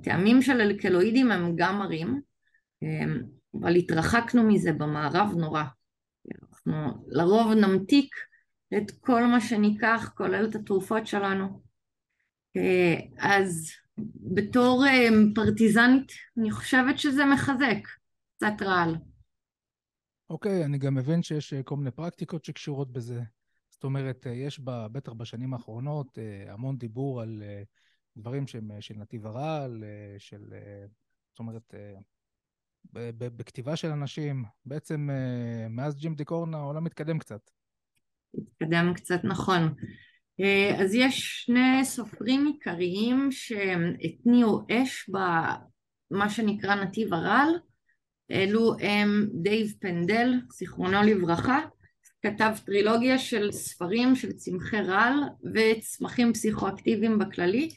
טעמים 0.03 0.41
של 0.41 0.61
אלקלואידים 0.61 1.31
הם 1.31 1.55
גם 1.55 1.79
מרים, 1.79 2.21
אמ, 2.81 3.21
אבל 3.61 3.75
התרחקנו 3.75 4.43
מזה 4.43 4.73
במערב 4.73 5.31
נורא. 5.37 5.63
אנחנו 6.51 7.05
לרוב 7.07 7.51
נמתיק 7.51 8.15
את 8.77 8.91
כל 8.91 9.25
מה 9.25 9.41
שניקח, 9.41 10.11
כולל 10.15 10.47
את 10.49 10.55
התרופות 10.55 11.07
שלנו. 11.07 11.61
אה, 12.57 12.95
אז 13.17 13.71
בתור 14.33 14.85
אמ, 14.87 15.33
פרטיזנית, 15.35 16.11
אני 16.37 16.51
חושבת 16.51 16.99
שזה 16.99 17.25
מחזק 17.25 17.87
קצת 18.35 18.61
רעל. 18.61 18.95
אוקיי, 20.29 20.61
okay, 20.61 20.65
אני 20.65 20.77
גם 20.77 20.95
מבין 20.95 21.23
שיש 21.23 21.53
אה, 21.53 21.63
כל 21.63 21.75
מיני 21.75 21.91
פרקטיקות 21.91 22.45
שקשורות 22.45 22.91
בזה. 22.91 23.21
זאת 23.69 23.83
אומרת, 23.83 24.27
אה, 24.27 24.31
יש 24.31 24.59
בה, 24.59 24.87
בטח 24.87 25.11
בשנים 25.11 25.53
האחרונות, 25.53 26.17
המון 26.47 26.77
דיבור 26.77 27.21
על 27.21 27.43
דברים 28.19 28.47
שהם 28.47 28.71
של 28.79 28.93
נתיב 28.97 29.27
הרעל, 29.27 29.83
של, 30.17 30.53
זאת 31.29 31.39
אומרת, 31.39 31.73
בכתיבה 33.19 33.75
של 33.75 33.87
אנשים. 33.87 34.43
בעצם 34.65 35.09
אה, 35.09 35.67
מאז 35.69 35.97
ג'ים 35.97 36.15
דיקורן 36.15 36.53
העולם 36.53 36.83
מתקדם 36.83 37.19
קצת. 37.19 37.49
מתקדם 38.33 38.93
קצת, 38.95 39.19
נכון. 39.23 39.73
אה, 40.39 40.75
אז 40.81 40.95
יש 40.95 41.43
שני 41.45 41.85
סופרים 41.85 42.45
עיקריים 42.45 43.31
שהתניעו 43.31 44.61
אש 44.71 45.09
במה 45.09 46.29
שנקרא 46.29 46.75
נתיב 46.75 47.13
הרעל. 47.13 47.49
אלו 48.31 48.75
הם 48.79 49.27
דייב 49.33 49.73
פנדל, 49.79 50.33
זיכרונו 50.57 51.01
לברכה, 51.03 51.59
כתב 52.21 52.53
טרילוגיה 52.65 53.17
של 53.17 53.51
ספרים 53.51 54.15
של 54.15 54.31
צמחי 54.31 54.81
רעל 54.81 55.13
וצמחים 55.53 56.33
פסיכואקטיביים 56.33 57.19
בכללי, 57.19 57.69
אה, 57.69 57.75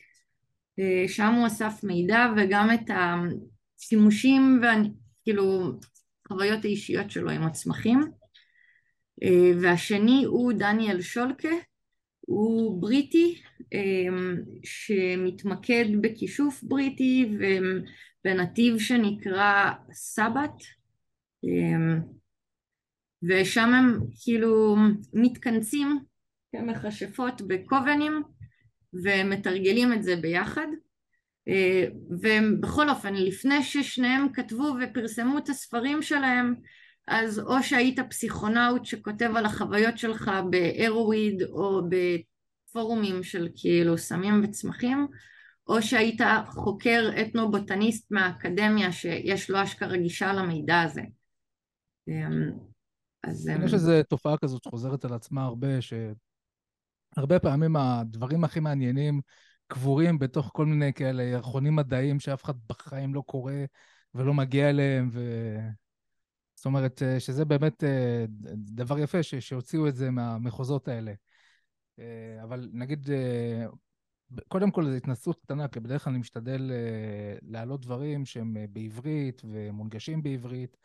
שם 1.06 1.34
הוא 1.34 1.46
אסף 1.46 1.80
מידע 1.84 2.26
וגם 2.36 2.68
את 2.74 2.90
השימושים 3.78 4.60
וכאילו 4.62 5.72
חוויות 6.28 6.64
האישיות 6.64 7.10
שלו 7.10 7.30
עם 7.30 7.42
הצמחים. 7.42 8.00
אה, 9.22 9.52
והשני 9.62 10.24
הוא 10.24 10.52
דניאל 10.52 11.00
שולקה. 11.00 11.48
הוא 12.20 12.82
בריטי 12.82 13.42
אה, 13.74 13.80
שמתמקד 14.64 15.84
בכישוף 16.00 16.62
בריטי 16.62 17.36
ובנתיב 17.38 18.78
שנקרא 18.78 19.70
סבת. 19.92 20.54
אה, 21.44 21.98
ושם 23.22 23.74
הם 23.74 24.00
כאילו 24.24 24.76
מתכנסים 25.12 25.98
כמכשפות 26.52 27.42
בקובנים 27.42 28.22
ומתרגלים 28.92 29.92
את 29.92 30.02
זה 30.02 30.16
ביחד 30.16 30.66
אה, 31.48 31.84
ובכל 32.10 32.90
אופן 32.90 33.14
לפני 33.14 33.62
ששניהם 33.62 34.32
כתבו 34.32 34.74
ופרסמו 34.82 35.38
את 35.38 35.48
הספרים 35.48 36.02
שלהם 36.02 36.54
אז 37.08 37.38
או 37.38 37.62
שהיית 37.62 37.98
פסיכונאוט 38.10 38.84
שכותב 38.84 39.30
על 39.36 39.46
החוויות 39.46 39.98
שלך 39.98 40.30
באירוויד 40.50 41.42
או 41.42 41.82
בפורומים 41.88 43.22
של 43.22 43.48
כאילו 43.54 43.98
סמים 43.98 44.40
וצמחים 44.44 45.06
או 45.68 45.82
שהיית 45.82 46.20
חוקר 46.46 47.10
אתנו-בוטניסט 47.20 48.10
מהאקדמיה 48.10 48.92
שיש 48.92 49.50
לו 49.50 49.62
אשכרה 49.62 49.96
גישה 49.96 50.32
למידע 50.32 50.80
הזה. 50.80 51.02
אמ, 52.08 52.50
אז... 53.24 53.50
יש 53.64 53.74
איזו 53.74 53.92
תופעה 54.08 54.36
כזאת 54.36 54.62
שחוזרת 54.64 55.04
על 55.04 55.12
עצמה 55.12 55.44
הרבה, 55.44 55.80
שהרבה 57.14 57.38
פעמים 57.38 57.76
הדברים 57.76 58.44
הכי 58.44 58.60
מעניינים 58.60 59.20
קבורים 59.66 60.18
בתוך 60.18 60.50
כל 60.52 60.66
מיני 60.66 60.92
כאלה 60.92 61.22
ירחונים 61.22 61.76
מדעיים 61.76 62.20
שאף 62.20 62.44
אחד 62.44 62.54
בחיים 62.68 63.14
לא 63.14 63.22
קורא 63.26 63.52
ולא 64.14 64.34
מגיע 64.34 64.70
אליהם, 64.70 65.08
ו... 65.12 65.20
זאת 66.62 66.66
אומרת, 66.66 67.02
אה, 67.02 67.20
שזה 67.20 67.44
באמת 67.44 67.84
אה, 67.84 68.24
דבר 68.56 68.98
יפה 68.98 69.22
שהוציאו 69.22 69.88
את 69.88 69.96
זה 69.96 70.10
מהמחוזות 70.10 70.88
האלה. 70.88 71.12
אה, 71.98 72.42
אבל 72.42 72.68
נגיד, 72.72 73.10
קודם 74.48 74.70
כל 74.70 74.84
זו 74.84 74.96
התנסות 74.96 75.40
קטנה, 75.40 75.68
כי 75.68 75.80
בדרך 75.80 76.04
כלל 76.04 76.10
אני 76.10 76.20
משתדל 76.20 76.70
להעלות 77.42 77.80
דברים 77.80 78.24
שהם 78.24 78.56
בעברית 78.70 79.42
ומונגשים 79.44 80.22
בעברית, 80.22 80.76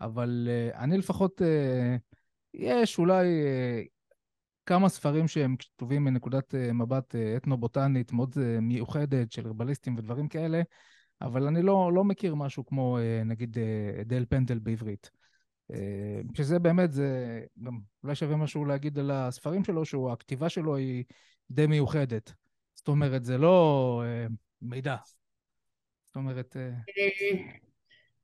אבל 0.00 0.48
אני 0.74 0.98
לפחות, 0.98 1.42
יש 2.54 2.98
אולי 2.98 3.26
כמה 4.68 4.88
ספרים 4.88 5.28
שהם 5.28 5.56
כתובים 5.56 6.04
מנקודת 6.04 6.54
מבט 6.54 7.14
אתנו-בוטנית 7.36 8.12
מאוד 8.12 8.34
מיוחדת 8.62 9.32
של 9.32 9.46
הרבליסטים 9.46 9.96
ודברים 9.98 10.28
כאלה, 10.28 10.62
אבל 11.20 11.46
אני 11.46 11.62
לא, 11.62 11.90
לא 11.94 12.04
מכיר 12.04 12.34
משהו 12.34 12.66
כמו 12.66 12.98
נגיד 13.24 13.56
דל 14.06 14.24
פנדל 14.28 14.58
בעברית. 14.58 15.10
אה, 15.72 16.20
שזה 16.34 16.58
באמת, 16.58 16.92
זה 16.92 17.40
גם 17.62 17.78
אולי 18.02 18.14
שווה 18.14 18.36
משהו 18.36 18.64
להגיד 18.64 18.98
על 18.98 19.10
הספרים 19.10 19.64
שלו, 19.64 19.84
שהכתיבה 19.84 20.48
שלו 20.48 20.76
היא 20.76 21.04
די 21.50 21.66
מיוחדת. 21.66 22.32
זאת 22.74 22.88
אומרת, 22.88 23.24
זה 23.24 23.38
לא 23.38 24.02
אה, 24.04 24.26
מידע. 24.62 24.96
זאת 26.06 26.16
אומרת... 26.16 26.56
אה... 26.56 26.68
אה 26.68 27.58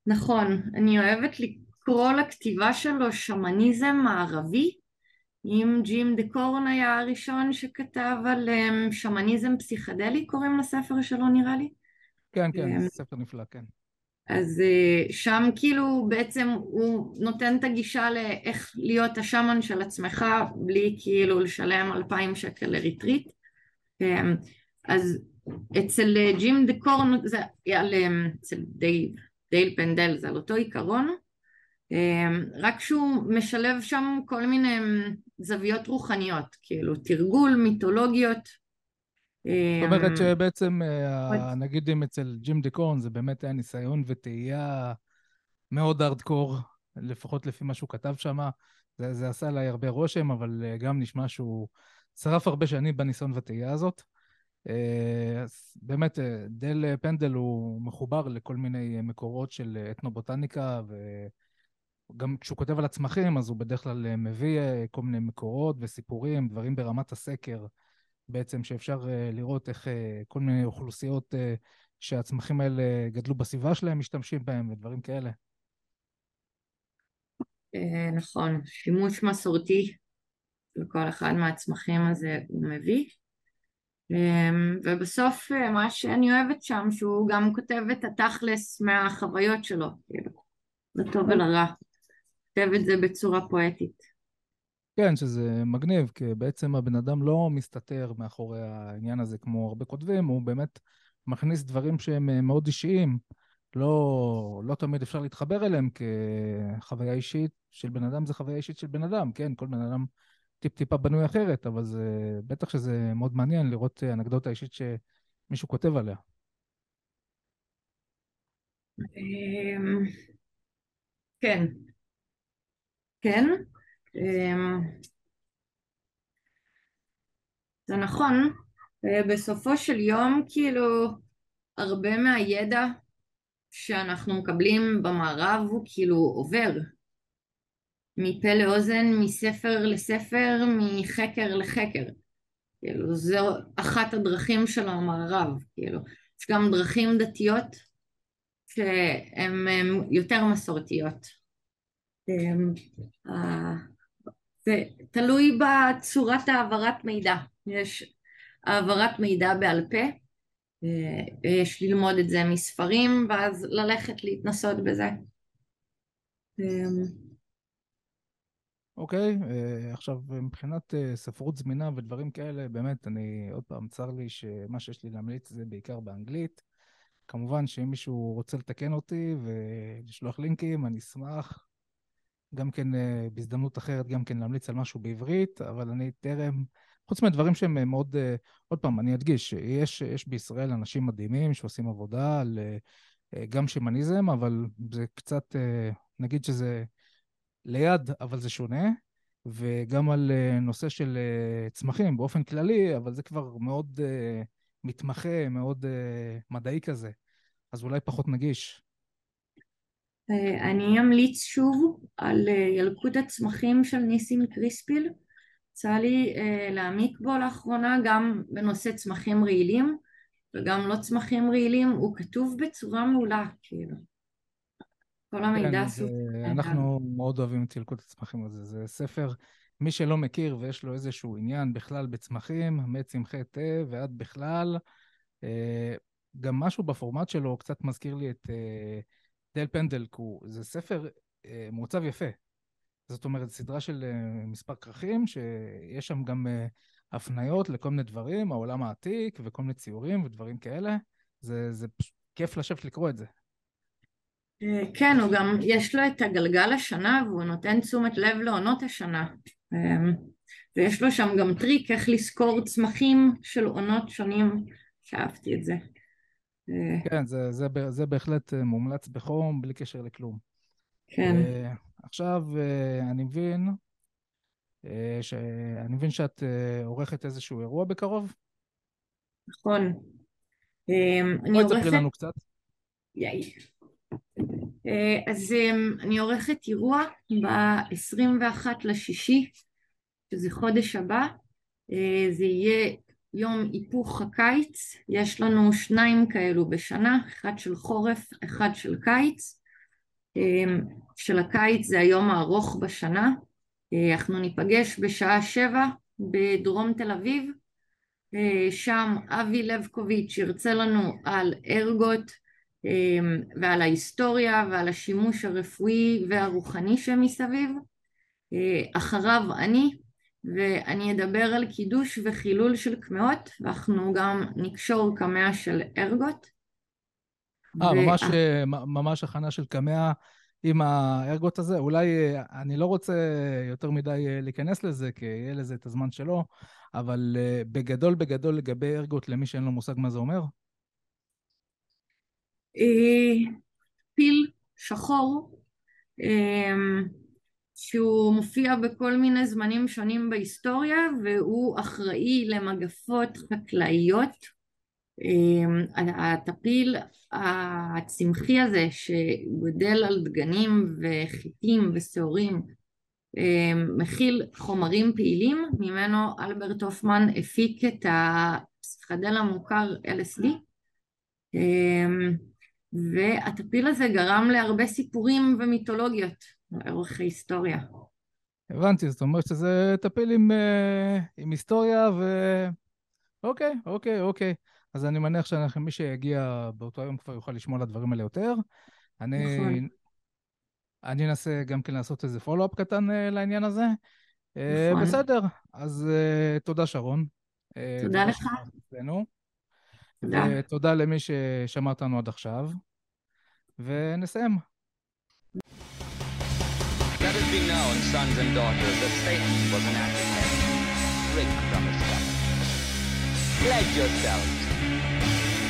נכון, 0.06 0.62
אני 0.74 0.98
אוהבת 0.98 1.40
לקרוא 1.40 2.12
לכתיבה 2.12 2.72
שלו 2.72 3.12
שמניזם 3.12 3.96
מערבי. 4.04 4.83
אם 5.44 5.80
ג'ים 5.82 6.16
דה 6.16 6.22
קורן 6.32 6.66
היה 6.66 7.00
הראשון 7.00 7.52
שכתב 7.52 8.16
על 8.26 8.48
שמניזם 8.90 9.58
פסיכדלי, 9.58 10.26
קוראים 10.26 10.58
לספר 10.58 11.02
שלו 11.02 11.28
נראה 11.28 11.56
לי. 11.56 11.68
כן, 12.32 12.52
כן, 12.52 12.88
ספר 12.88 13.16
נפלא, 13.16 13.42
כן. 13.50 13.64
אז 14.28 14.60
אה, 14.60 15.12
שם 15.12 15.50
כאילו 15.56 16.06
בעצם 16.08 16.48
הוא 16.48 17.16
נותן 17.20 17.56
את 17.56 17.64
הגישה 17.64 18.10
לאיך 18.10 18.72
להיות 18.76 19.18
השאמן 19.18 19.62
של 19.62 19.82
עצמך 19.82 20.24
בלי 20.56 20.96
כאילו 21.02 21.40
לשלם 21.40 21.92
אלפיים 21.92 22.34
שקל 22.34 22.66
לריטריט 22.66 23.28
אמ, 24.00 24.36
אז 24.88 25.18
אצל 25.78 26.16
אה, 26.16 26.32
ג'ים 26.38 26.66
דה 26.66 26.72
קורן 26.78 27.26
זה 27.26 27.38
על, 27.74 27.94
אמ, 27.94 28.30
אצל 28.40 28.56
דייל, 28.66 29.12
דייל 29.50 29.74
פנדל 29.76 30.18
זה 30.18 30.28
על 30.28 30.36
אותו 30.36 30.54
עיקרון 30.54 31.08
אמ, 31.08 31.14
רק 32.60 32.80
שהוא 32.80 33.32
משלב 33.34 33.80
שם 33.80 34.20
כל 34.26 34.46
מיני 34.46 34.78
זוויות 35.38 35.86
רוחניות 35.86 36.56
כאילו 36.62 36.96
תרגול 36.96 37.54
מיתולוגיות 37.56 38.48
זאת 39.44 39.86
אומרת 39.86 40.10
אמ, 40.10 40.16
שבעצם, 40.16 40.80
אה, 40.82 41.54
נגיד 41.54 41.90
אם 41.90 42.02
אצל 42.02 42.36
ג'ים 42.40 42.60
דקורן 42.60 43.00
זה 43.00 43.10
באמת 43.10 43.44
היה 43.44 43.52
ניסיון 43.52 44.04
וטעייה 44.06 44.92
מאוד 45.70 46.02
ארדקור, 46.02 46.58
לפחות 46.96 47.46
לפי 47.46 47.64
מה 47.64 47.74
שהוא 47.74 47.88
כתב 47.88 48.14
שם. 48.18 48.38
זה, 48.98 49.12
זה 49.12 49.28
עשה 49.28 49.48
עליי 49.48 49.68
הרבה 49.68 49.88
רושם, 49.88 50.30
אבל 50.30 50.62
אה, 50.64 50.76
גם 50.76 51.00
נשמע 51.00 51.28
שהוא 51.28 51.68
שרף 52.20 52.48
הרבה 52.48 52.66
שנים 52.66 52.96
בניסיון 52.96 53.32
וטעייה 53.34 53.72
הזאת. 53.72 54.02
אה, 54.68 55.42
אז 55.42 55.76
באמת, 55.82 56.18
דל 56.48 56.96
פנדל 57.00 57.32
הוא 57.32 57.82
מחובר 57.82 58.28
לכל 58.28 58.56
מיני 58.56 59.00
מקורות 59.02 59.52
של 59.52 59.88
אתנובוטניקה, 59.90 60.80
וגם 62.12 62.36
כשהוא 62.40 62.58
כותב 62.58 62.78
על 62.78 62.84
הצמחים, 62.84 63.38
אז 63.38 63.48
הוא 63.48 63.56
בדרך 63.56 63.82
כלל 63.82 64.16
מביא 64.16 64.60
כל 64.90 65.02
מיני 65.02 65.18
מקורות 65.18 65.76
וסיפורים, 65.80 66.48
דברים 66.48 66.76
ברמת 66.76 67.12
הסקר. 67.12 67.66
בעצם, 68.28 68.64
שאפשר 68.64 69.08
אה, 69.08 69.30
לראות 69.32 69.68
איך 69.68 69.88
אה, 69.88 70.22
כל 70.28 70.40
מיני 70.40 70.64
אוכלוסיות 70.64 71.34
אה, 71.34 71.54
שהצמחים 72.00 72.60
האלה 72.60 73.08
גדלו 73.12 73.34
בסביבה 73.34 73.74
שלהם 73.74 73.98
משתמשים 73.98 74.44
בהם 74.44 74.70
ודברים 74.70 75.00
כאלה. 75.00 75.30
נכון, 78.14 78.60
שימוש 78.64 79.22
מסורתי 79.22 79.96
לכל 80.76 81.08
אחד 81.08 81.32
מהצמחים 81.32 82.00
הזה 82.00 82.38
הוא 82.48 82.66
מביא. 82.68 83.08
ובסוף 84.84 85.50
מה 85.72 85.90
שאני 85.90 86.32
אוהבת 86.32 86.62
שם 86.62 86.86
שהוא 86.90 87.28
גם 87.28 87.54
כותב 87.54 87.82
את 87.92 88.04
התכלס 88.04 88.80
מהחוויות 88.80 89.64
שלו, 89.64 89.86
כאילו, 90.06 90.30
לטוב 90.94 91.28
ולרע. 91.28 91.66
כותב 92.54 92.70
את 92.74 92.84
זה 92.84 92.96
בצורה 92.96 93.48
פואטית. 93.48 94.02
כן, 94.96 95.16
שזה 95.16 95.64
מגניב, 95.66 96.12
כי 96.14 96.34
בעצם 96.34 96.74
הבן 96.74 96.94
אדם 96.94 97.22
לא 97.22 97.50
מסתתר 97.50 98.12
מאחורי 98.18 98.60
העניין 98.62 99.20
הזה 99.20 99.38
כמו 99.38 99.68
הרבה 99.68 99.84
כותבים, 99.84 100.26
הוא 100.26 100.42
באמת 100.42 100.78
מכניס 101.26 101.62
דברים 101.62 101.98
שהם 101.98 102.30
אה, 102.30 102.40
מאוד 102.40 102.66
אישיים. 102.66 103.18
לא, 103.76 104.62
לא 104.64 104.74
תמיד 104.74 105.02
אפשר 105.02 105.20
להתחבר 105.20 105.66
אליהם 105.66 105.88
כחוויה 105.90 107.12
אישית 107.12 107.50
של 107.70 107.90
בן 107.90 108.04
אדם, 108.04 108.26
זה 108.26 108.34
חוויה 108.34 108.56
אישית 108.56 108.78
של 108.78 108.86
בן 108.86 109.02
אדם, 109.02 109.32
כן, 109.32 109.54
כל 109.54 109.66
בן 109.66 109.80
אדם 109.80 110.04
טיפ-טיפה 110.60 110.96
בנוי 110.96 111.24
אחרת, 111.24 111.66
אבל 111.66 111.84
זה, 111.84 112.40
בטח 112.46 112.68
שזה 112.68 113.12
מאוד 113.14 113.36
מעניין 113.36 113.70
לראות 113.70 114.02
אנקדוטה 114.02 114.50
אישית 114.50 114.72
שמישהו 114.72 115.68
כותב 115.68 115.96
עליה. 115.96 116.16
אמ, 118.98 120.04
כן. 121.40 121.66
כן. 123.24 123.44
אמ, 124.16 124.80
זה 127.86 127.96
נכון, 127.96 128.52
בסופו 129.28 129.76
של 129.76 130.00
יום 130.00 130.42
כאילו 130.48 131.06
הרבה 131.78 132.16
מהידע 132.18 132.86
שאנחנו 133.70 134.34
מקבלים 134.34 135.02
במערב 135.02 135.60
הוא 135.70 135.82
כאילו 135.86 136.16
עובר 136.16 136.70
מפה 138.16 138.54
לאוזן, 138.54 139.06
מספר 139.20 139.86
לספר, 139.86 140.64
מחקר 140.78 141.56
לחקר. 141.56 142.04
כאילו, 142.78 143.14
זו 143.14 143.48
אחת 143.76 144.14
הדרכים 144.14 144.66
של 144.66 144.88
המערב, 144.88 145.48
כאילו. 145.74 146.00
יש 146.40 146.46
גם 146.50 146.70
דרכים 146.70 147.18
דתיות 147.18 147.76
שהן 148.66 149.66
יותר 150.10 150.44
מסורתיות. 150.44 151.43
אמ, 152.28 152.74
זה 154.66 154.82
תלוי 155.10 155.58
בצורת 155.58 156.48
העברת 156.48 157.04
מידע. 157.04 157.34
יש 157.66 158.14
העברת 158.64 159.18
מידע 159.18 159.54
בעל 159.54 159.86
פה, 159.90 159.98
אה, 160.84 161.50
יש 161.62 161.82
ללמוד 161.82 162.18
את 162.18 162.28
זה 162.28 162.44
מספרים 162.44 163.26
ואז 163.28 163.66
ללכת 163.70 164.24
להתנסות 164.24 164.76
בזה. 164.84 165.10
אוקיי, 168.96 169.38
okay, 169.40 169.44
אה, 169.50 169.92
עכשיו 169.92 170.20
מבחינת 170.28 170.94
אה, 170.94 171.16
ספרות 171.16 171.56
זמינה 171.56 171.90
ודברים 171.96 172.30
כאלה, 172.30 172.68
באמת, 172.68 173.06
אני, 173.06 173.48
עוד 173.52 173.64
פעם, 173.64 173.88
צר 173.88 174.10
לי 174.10 174.28
שמה 174.28 174.80
שיש 174.80 175.02
לי 175.02 175.10
להמליץ 175.10 175.48
זה 175.48 175.64
בעיקר 175.64 176.00
באנגלית. 176.00 176.62
כמובן 177.28 177.66
שאם 177.66 177.90
מישהו 177.90 178.32
רוצה 178.32 178.56
לתקן 178.56 178.92
אותי 178.92 179.34
ולשלוח 179.44 180.38
לינקים, 180.38 180.86
אני 180.86 180.98
אשמח. 180.98 181.66
גם 182.54 182.70
כן 182.70 182.94
אה, 182.94 183.28
בהזדמנות 183.32 183.78
אחרת 183.78 184.08
גם 184.08 184.24
כן 184.24 184.38
להמליץ 184.38 184.68
על 184.68 184.74
משהו 184.74 185.00
בעברית, 185.00 185.62
אבל 185.62 185.90
אני 185.90 186.10
טרם, 186.20 186.64
חוץ 187.08 187.22
מהדברים 187.22 187.54
שהם 187.54 187.78
אה, 187.78 187.84
מאוד, 187.84 188.16
אה, 188.16 188.36
עוד 188.68 188.78
פעם, 188.78 189.00
אני 189.00 189.14
אדגיש, 189.14 189.52
יש, 189.52 190.00
יש 190.00 190.28
בישראל 190.28 190.70
אנשים 190.70 191.06
מדהימים 191.06 191.54
שעושים 191.54 191.88
עבודה 191.88 192.40
על 192.40 192.58
גם 193.48 193.68
שמניזם, 193.68 194.30
אבל 194.30 194.66
זה 194.92 195.04
קצת, 195.14 195.56
נגיד 196.18 196.44
שזה 196.44 196.84
ליד, 197.64 198.10
אבל 198.20 198.40
זה 198.40 198.50
שונה, 198.50 198.90
וגם 199.46 200.10
על 200.10 200.30
נושא 200.60 200.88
של 200.88 201.18
צמחים 201.72 202.16
באופן 202.16 202.42
כללי, 202.42 202.96
אבל 202.96 203.14
זה 203.14 203.22
כבר 203.22 203.56
מאוד 203.58 204.00
מתמחה, 204.84 205.48
מאוד 205.48 205.84
מדעי 206.50 206.80
כזה, 206.80 207.10
אז 207.72 207.84
אולי 207.84 208.00
פחות 208.00 208.28
נגיש. 208.28 208.83
אה, 210.30 210.70
אני 210.70 211.00
אמליץ 211.00 211.42
שוב 211.42 212.00
על 212.16 212.48
אה, 212.48 212.54
ילקוט 212.54 213.16
הצמחים 213.16 213.84
של 213.84 213.98
ניסים 213.98 214.46
קריספיל. 214.46 215.10
יצא 215.72 215.90
לי 215.90 216.34
אה, 216.36 216.68
להעמיק 216.70 217.18
בו 217.20 217.38
לאחרונה 217.38 217.98
גם 218.04 218.42
בנושא 218.48 218.92
צמחים 218.92 219.44
רעילים 219.44 219.98
וגם 220.56 220.88
לא 220.88 220.96
צמחים 220.96 221.50
רעילים, 221.50 221.90
הוא 221.90 222.16
כתוב 222.16 222.56
בצורה 222.58 223.06
מעולה, 223.06 223.46
כאילו. 223.62 223.96
כל 225.30 225.44
המידע 225.44 225.82
כן, 225.82 225.88
סוג... 225.88 226.10
אנחנו 226.44 227.00
מאוד 227.16 227.38
אוהבים 227.38 227.64
את 227.64 227.76
ילקוט 227.76 228.00
הצמחים 228.00 228.44
הזה. 228.44 228.64
זה 228.64 228.86
ספר, 228.86 229.32
מי 229.80 229.90
שלא 229.90 230.16
מכיר 230.16 230.56
ויש 230.60 230.82
לו 230.82 230.92
איזשהו 230.92 231.36
עניין 231.36 231.72
בכלל 231.72 232.06
בצמחים, 232.06 232.80
מצמחי 232.86 233.44
תה 233.50 233.60
ועד 233.90 234.18
בכלל, 234.18 234.78
גם 236.40 236.60
משהו 236.60 236.84
בפורמט 236.84 237.28
שלו 237.28 237.56
קצת 237.56 237.84
מזכיר 237.84 238.14
לי 238.14 238.30
את... 238.30 238.48
דל 239.54 239.66
פנדל, 239.66 240.06
זה 240.44 240.64
ספר 240.64 241.08
אה, 241.46 241.68
מעוצב 241.72 242.04
יפה. 242.04 242.28
זאת 243.08 243.24
אומרת, 243.24 243.50
סדרה 243.50 243.80
של 243.80 244.04
uh, 244.04 244.46
מספר 244.46 244.74
כרכים, 244.74 245.26
שיש 245.26 246.06
שם 246.06 246.24
גם 246.24 246.46
uh, 246.46 246.70
הפניות 247.16 247.68
לכל 247.68 247.90
מיני 247.90 248.02
דברים, 248.02 248.52
העולם 248.52 248.82
העתיק 248.82 249.38
וכל 249.44 249.62
מיני 249.62 249.74
ציורים 249.74 250.24
ודברים 250.24 250.58
כאלה. 250.58 250.96
זה, 251.40 251.72
זה 251.72 251.88
פשוט 251.88 252.14
כיף 252.34 252.56
לשבת 252.56 252.84
לקרוא 252.84 253.10
את 253.10 253.16
זה. 253.16 253.24
אה, 254.62 254.82
כן, 254.94 255.16
הוא 255.20 255.32
גם, 255.32 255.58
יש 255.62 255.94
לו 255.94 256.02
את 256.06 256.22
הגלגל 256.22 256.72
השנה 256.72 257.22
והוא 257.26 257.44
נותן 257.44 257.80
תשומת 257.80 258.16
לב 258.16 258.36
לעונות 258.36 258.82
השנה. 258.82 259.26
ויש 260.76 261.02
לו 261.02 261.12
שם 261.12 261.36
גם 261.38 261.54
טריק 261.54 261.90
איך 261.90 262.08
לזכור 262.08 262.64
צמחים 262.64 263.32
של 263.42 263.64
עונות 263.64 264.08
שונים, 264.08 264.64
שאהבתי 265.02 265.54
את 265.54 265.64
זה. 265.64 265.74
כן, 267.04 267.26
זה, 267.26 267.52
זה, 267.52 267.66
זה 267.88 268.06
בהחלט 268.06 268.54
מומלץ 268.54 269.08
בחום, 269.08 269.62
בלי 269.62 269.74
קשר 269.74 270.02
לכלום. 270.02 270.38
כן. 271.08 271.36
עכשיו, 272.02 272.44
אני 273.10 273.24
מבין 273.24 273.68
אה, 274.86 275.18
שאני 275.22 275.94
מבין 275.94 276.10
שאת 276.10 276.42
אה, 276.42 276.86
עורכת 276.86 277.24
איזשהו 277.24 277.60
אירוע 277.60 277.84
בקרוב? 277.84 278.34
נכון. 279.48 279.92
אמ, 280.88 281.38
בואי 281.52 281.64
תספרי 281.64 281.90
לנו 281.90 282.10
קצת. 282.10 282.32
יאי. 283.14 283.52
אה, 284.86 285.32
אז 285.32 285.52
אמ, 285.52 285.96
אני 286.00 286.18
עורכת 286.18 286.58
אירוע 286.68 287.02
ב-21 287.30 288.66
לשישי, 288.84 289.50
שזה 290.30 290.50
חודש 290.50 290.96
הבא. 290.96 291.26
זה 292.30 292.44
יהיה 292.44 292.96
יום 293.34 293.70
היפוך 293.72 294.22
הקיץ, 294.22 294.96
יש 295.08 295.40
לנו 295.40 295.72
שניים 295.72 296.26
כאלו 296.28 296.68
בשנה, 296.68 297.18
אחד 297.28 297.58
של 297.58 297.74
חורף, 297.74 298.28
אחד 298.44 298.70
של 298.74 298.96
קיץ. 299.04 299.60
אמ, 300.36 300.80
של 301.16 301.38
הקיץ 301.38 301.86
זה 301.86 302.00
היום 302.00 302.30
הארוך 302.30 302.76
בשנה, 302.80 303.32
אה, 303.92 304.12
אנחנו 304.14 304.40
ניפגש 304.40 305.00
בשעה 305.00 305.42
שבע 305.42 305.86
בדרום 306.18 306.92
תל 306.92 307.10
אביב, 307.10 307.50
אה, 308.34 308.68
שם 308.70 309.16
אבי 309.28 309.62
לבקוביץ' 309.62 310.38
ירצה 310.38 310.74
לנו 310.74 311.12
על 311.24 311.54
ארגות 311.68 312.30
אה, 312.86 313.18
ועל 313.60 313.82
ההיסטוריה 313.82 314.66
ועל 314.70 314.88
השימוש 314.88 315.44
הרפואי 315.44 316.26
והרוחני 316.28 316.96
שמסביב. 316.96 317.70
אחריו 318.94 319.42
אני, 319.58 319.90
ואני 320.44 321.12
אדבר 321.12 321.44
על 321.44 321.66
קידוש 321.72 322.18
וחילול 322.24 322.76
של 322.76 323.00
קמעות, 323.00 323.50
ואנחנו 323.60 324.12
גם 324.12 324.44
נקשור 324.56 325.16
קמע 325.16 325.52
של 325.52 325.82
ארגות. 325.98 326.46
אה, 327.82 327.94
ממש, 327.94 328.22
ממש 328.66 329.24
הכנה 329.24 329.50
של 329.50 329.64
קמע 329.64 330.12
עם 330.64 330.82
הארגות 330.82 331.58
הזה. 331.58 331.78
אולי 331.78 332.06
אה, 332.06 332.42
אני 332.62 332.76
לא 332.76 332.86
רוצה 332.86 333.14
יותר 333.68 333.90
מדי 333.90 334.24
אה, 334.28 334.40
להיכנס 334.40 334.84
לזה, 334.84 335.12
כי 335.12 335.24
יהיה 335.24 335.54
לזה 335.54 335.74
את 335.74 335.86
הזמן 335.86 336.10
שלו, 336.10 336.44
אבל 336.94 337.36
אה, 337.38 337.62
בגדול 337.72 338.14
בגדול 338.14 338.56
לגבי 338.56 338.96
ארגות, 338.96 339.28
למי 339.28 339.46
שאין 339.46 339.64
לו 339.64 339.72
מושג 339.72 339.94
מה 339.96 340.10
זה 340.10 340.18
אומר? 340.18 340.40
פיל 344.14 344.50
שחור, 344.76 345.60
שהוא 347.74 348.34
מופיע 348.34 348.76
בכל 348.76 349.16
מיני 349.16 349.46
זמנים 349.46 349.88
שונים 349.88 350.30
בהיסטוריה, 350.30 350.98
והוא 351.24 351.80
אחראי 351.80 352.44
למגפות 352.48 353.36
חקלאיות. 353.36 354.54
אמ, 355.22 355.84
הטפיל 355.96 356.96
הצמחי 357.32 358.60
הזה 358.60 358.88
שגודל 358.90 360.04
על 360.04 360.24
דגנים 360.24 360.96
וחיטים 361.02 361.90
ושעורים 361.94 362.62
אמ, 363.36 363.88
מכיל 363.96 364.42
חומרים 364.56 365.12
פעילים, 365.16 365.66
ממנו 365.78 366.18
אלברט 366.40 366.82
הופמן 366.82 367.28
הפיק 367.36 367.84
את 367.84 368.06
הפסיכדל 368.08 369.36
המוכר 369.36 369.94
LSD 370.06 370.46
אמ, 371.54 372.36
והטפיל 372.92 373.86
הזה 373.86 374.08
גרם 374.08 374.48
להרבה 374.52 374.86
סיפורים 374.86 375.56
ומיתולוגיות 375.60 376.53
לאורך 376.84 377.20
ההיסטוריה. 377.20 377.78
הבנתי, 378.70 379.10
זאת 379.10 379.20
אומרת 379.20 379.46
שזה 379.48 379.94
טפיל 380.02 380.30
עם, 380.30 380.50
אה, 380.50 381.18
עם 381.36 381.50
היסטוריה 381.50 382.10
ו... 382.10 382.24
אוקיי, 383.42 383.74
אוקיי, 383.86 384.20
אוקיי. 384.20 384.54
אז 384.94 385.04
אני 385.04 385.18
מניח 385.18 385.46
שמי 385.46 385.90
שיגיע 385.90 386.70
באותו 386.74 387.02
יום 387.02 387.16
כבר 387.16 387.34
יוכל 387.34 387.52
לשמוע 387.52 387.76
על 387.76 387.82
הדברים 387.82 388.12
האלה 388.12 388.22
יותר. 388.22 388.54
אני, 389.20 389.56
נכון. 389.56 389.88
אני 391.04 391.28
אנסה 391.28 391.62
גם 391.66 391.82
כן 391.82 391.94
לעשות 391.94 392.24
איזה 392.24 392.40
פולו-אפ 392.40 392.74
קטן 392.74 393.10
uh, 393.10 393.30
לעניין 393.30 393.64
הזה. 393.64 393.86
אה, 394.56 394.90
נכון. 394.92 395.04
בסדר, 395.04 395.40
אז 395.72 396.08
תודה 396.64 396.86
שרון. 396.86 397.24
תודה 398.02 398.24
לך. 398.24 398.38
תודה. 400.20 400.44
ותודה 400.50 400.94
למי 400.94 401.16
ששמע 401.18 401.90
אותנו 401.90 402.18
עד 402.18 402.28
עכשיו. 402.28 402.70
ונסיים. 403.78 404.58
Be 407.54 407.60
known, 407.68 407.94
Sons 408.10 408.36
and 408.36 408.52
Daughters, 408.52 408.98
that 408.98 409.10
Satan 409.22 409.46
was 409.72 409.86
an 409.86 409.94
active 409.94 410.26
head. 410.34 410.50
Drink 411.34 411.50
from 411.70 411.86
his 411.86 412.02
cup. 412.02 412.22
Pledge 413.62 413.94
yourselves. 413.94 414.58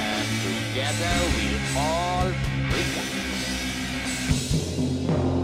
And 0.00 0.28
together 0.48 1.14
we'll 1.36 1.60
all 1.76 2.32
drink 2.70 2.92
up. 5.36 5.43